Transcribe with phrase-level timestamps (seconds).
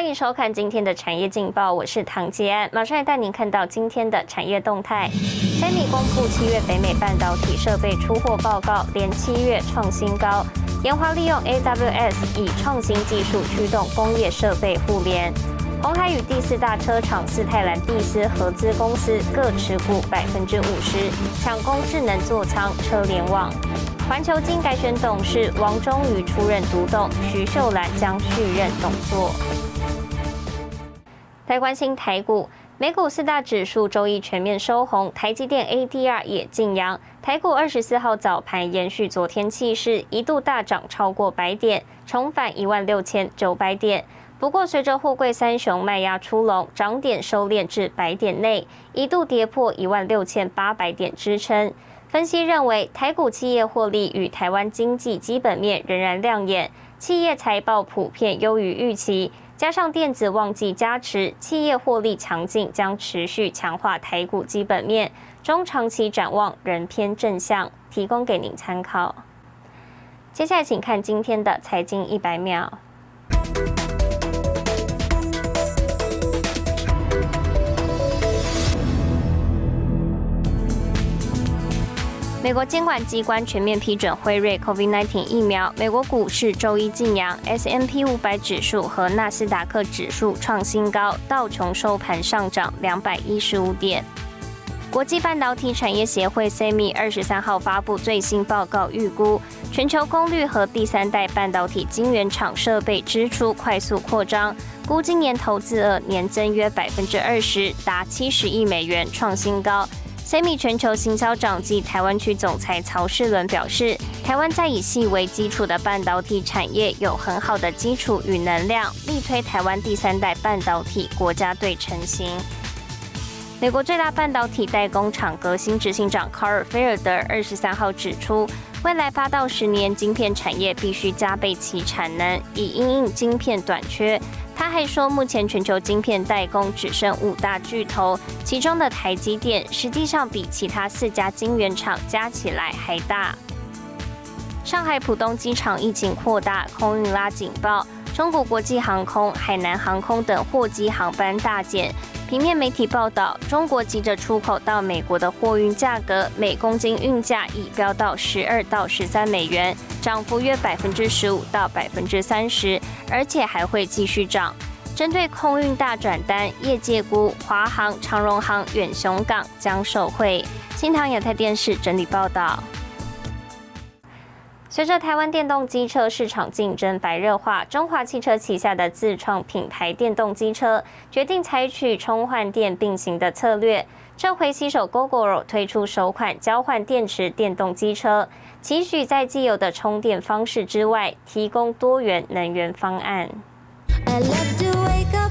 [0.00, 5.10] 欢迎收看今天的产业劲报，我是唐杰安，马上来带您看到今天的产业动态。
[5.60, 10.42] 三米公布七月北美半导体设备出货报告，连七月创新高。
[10.82, 15.30] 研华利用 AWS 以创新技术驱动工业设备互联。
[15.82, 21.10] 红海与第四大车厂斯泰兰蒂斯合资公司各持股百分之五十，
[21.42, 23.52] 抢攻智能座舱车联网。
[24.08, 29.30] 环球金改选董事王忠宇出任独董，徐秀兰将续任董座。
[31.50, 37.00] 来关心台股，美股四大指数周一全面收红，台积电 ADR 也晋阳。
[37.20, 44.04] 台股二十四号早盘延续昨天气势，一度大涨超过百点，重返一万六千九百点。
[44.38, 51.74] 不过，随着货柜三雄卖压出笼，涨点收敛至百点内，一度跌破一万六千八百点支撑。
[52.06, 65.12] 分析认为，台股企业获利与台湾经济基本面仍然亮眼，企业财报普遍优于预期，加上电子旺季加持，企业获利强劲，将持续强化台股基本面。
[65.42, 69.14] 中长期展望仍偏正向，提供给您参考。
[70.32, 72.78] 接下来，请看今天的财经一百秒。
[82.42, 94.02] 美国监管机关全面批准辉瑞 COVID-19 疫苗，美国股市周一晋阳，S M P 五百指数和纳斯达克指数创新高，道琼收盘上涨两百一十五点。
[94.90, 99.38] 国际半导体产业协会 （SEMI） 二十三号发布最新报告，预估
[99.70, 104.56] 全球功率和第三代半导体晶圆厂设备支出快速扩张，
[104.88, 109.86] 估今年投资额年增约百分之二十，达七十亿美元，创新高。
[110.30, 122.30] Semi 全球行销长暨台湾区总裁曹世伦表示，台湾在以细为基础的半导体产业有很好的基础与能量，力推台湾第三代半导体国家队成型。
[123.60, 128.48] 美国最大半导体代工厂革新执行长卡尔菲尔德二十三号指出，
[128.84, 134.20] 未来八到十年晶片产业必须加倍其产能，以应应晶片短缺。
[134.60, 143.34] 他还说，目前全球晶片代工只剩五大巨头，其中的台积电实际上比其他四家晶圆厂加起来还大。
[144.62, 151.90] 上海浦东机场疫情扩大，空运拉警报，中国国际航空、海南航空等货机航班大减。
[152.30, 162.80] 平面媒体报道，中国急着出口到美国的货运价格，每公斤运价已飙到十二到十三美元，涨幅约百分之十五到百分之三十，
[163.10, 164.54] 而且还会继续涨。
[164.94, 170.44] 针对空运大转单，业界估华航、长荣航、远雄港将受惠。
[170.76, 172.62] 新唐亚太电视整理报道。
[174.72, 183.84] 随着台湾电动机车市场竞争白热化，中华汽车旗下的自创品牌电动机车决定采取充换电并行的策略。
[184.16, 188.28] 这回携手 GoGoRo 推出首款交换电池电动机车，
[188.62, 193.28] 期许在既有的充电方式之外，提供多元能源方案。
[194.06, 195.29] I love to wake up.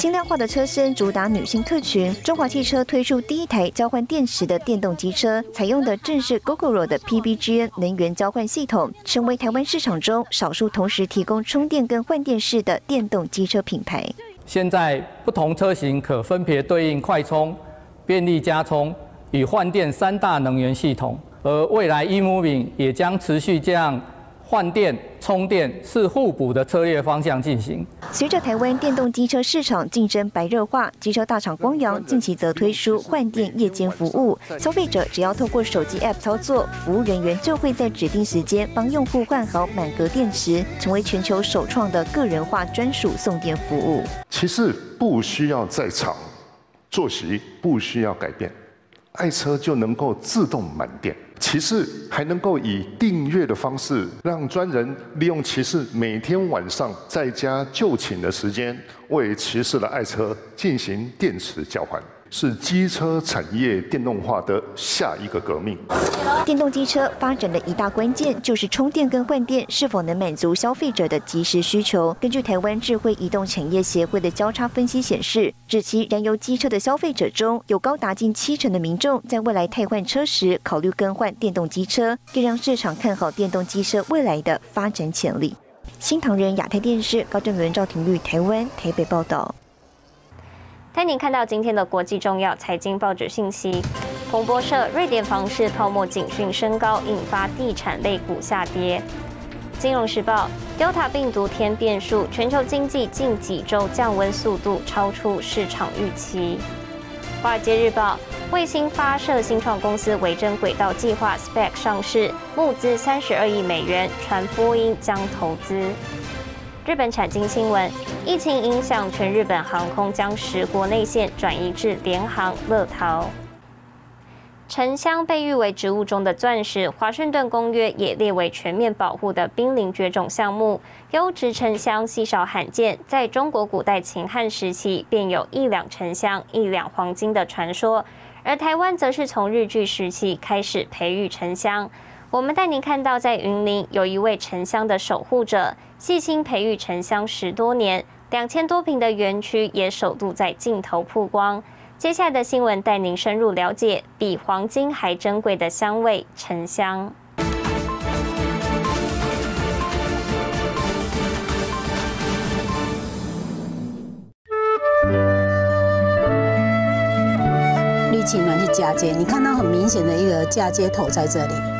[0.00, 14.08] 轻量化的车身主打女性客群，中华汽车推出第一台交换电池的电动机车，采用的正是 GoGoRo 的 PBGN 能源交换系统，成为台湾市场中少数同时提供充电跟换电式的电动机车品牌。
[14.46, 17.54] 现在不同车型可分别对应快充、
[18.06, 18.94] 便利加充
[19.32, 24.00] 与换电三大能源系统，而未来 eMoving 也将持续这样。
[24.50, 27.86] 换电、充电是互补的策略方向进行。
[28.10, 44.02] 随着台湾电动机车市场竞争白热化，机车大厂光阳近期则推出换电夜间服务，消费者只要透过手机 App 操作，服务人员就会在指定时间帮用户换好满格电池，成为全球首创的个人化专属送电服务。
[44.30, 46.16] 其实不需要在场，
[46.90, 48.52] 作息不需要改变，
[49.12, 51.14] 爱车就能够自动满电。
[51.40, 58.78] 骑士还能够以订阅的方式，让专人利用骑士每天晚上在家就寝的时间，
[59.08, 62.00] 为骑士的爱车进行电池交换。
[62.30, 65.76] 是机车产业电动化的下一个革命。
[66.46, 72.16] 电动机车发展的一大关键就是充电跟换电是否能满足消费者的即时需求。
[72.20, 85.54] 根据台湾智慧移动产业协会的交叉分析显示，指其燃油机车的消费者中有高达近七成的民众在未来汰换车时考虑更换电动机车，更让市场看好电动机车未来的发展潜力。
[85.98, 89.54] 新唐人亚太电视高正伦、赵廷玉，台湾台北报道。
[90.92, 93.80] 带您看到今天的国际重要财经报纸信息。
[94.28, 99.00] 彭博社：瑞典房市泡沫警讯升高，引发地产类股下跌。
[99.78, 106.58] 金融时报，Delta 病毒添变数，全球经济近几周降温速度超出市场预期。
[107.40, 108.18] 华尔街日报，
[108.50, 115.80] 卫星发射新创公司维珍轨道计划 SPAC 上市，募资三十二亿美元，传波音将投资。
[116.90, 117.88] 日本产经新闻，
[118.26, 123.30] 疫情影响全日本航空将十国内线转移至联航、乐桃。
[124.68, 130.80] 沉香被誉为植物中的钻石，华盛顿公约也列为全面保护的濒临绝种项目。
[131.12, 138.04] 优质沉香稀少罕见，在中国古代秦汉时期便有一两沉香一两黄金的传说，
[138.42, 141.88] 而台湾则是从日据时期开始培育沉香。
[142.32, 151.60] 我们带您看到，在云林有一位沉香的守护者，细心培育沉香十多年，两千多平的园区也首度在镜头曝光。
[151.98, 157.12] 接下来的新闻带您深入了解比黄金还珍贵的香味——沉香。
[168.12, 171.79] 绿青暖去嫁接，你看到很明显的一个嫁接头在这里。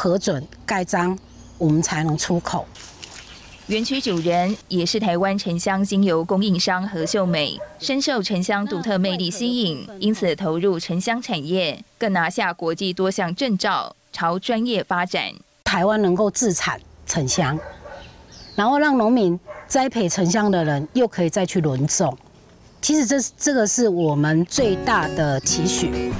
[0.00, 1.18] 核准盖章，
[1.58, 2.64] 我们才能出口。
[3.66, 15.32] 园区主人也是台湾沉香精油供应商何秀美，深受沉香独特魅力吸引，因此投入沉香产业，更拿下国际多项证照，朝专业发展。
[15.64, 17.58] 台湾能够自产沉香，
[18.54, 19.36] 然后让农民
[19.66, 22.16] 栽培沉香的人又可以再去轮种，
[22.80, 26.12] 其实这这个是我们最大的期许。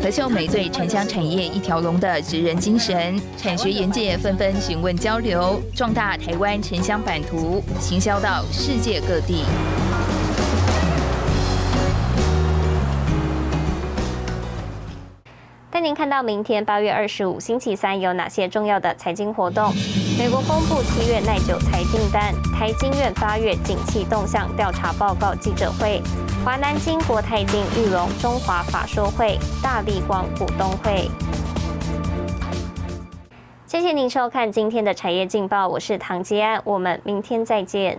[0.00, 9.44] 何秀美对沉香产业一条龙的职人精神，产学研界纷纷询问交流，壮大台湾沉香版图，行销到世界各地。
[15.68, 19.74] 带您看到明天八月二十五星期三有哪些重要的财经活动？
[20.18, 26.02] 美国公布七月耐久财订单，台经院八月景气动向调查报告记者会。
[26.44, 31.08] 华南金、国泰金、玉龙、中华法说会、大力光股东会。
[33.64, 37.96] 谢谢您收看今天的产业劲报，我是唐吉安，我们明天再见。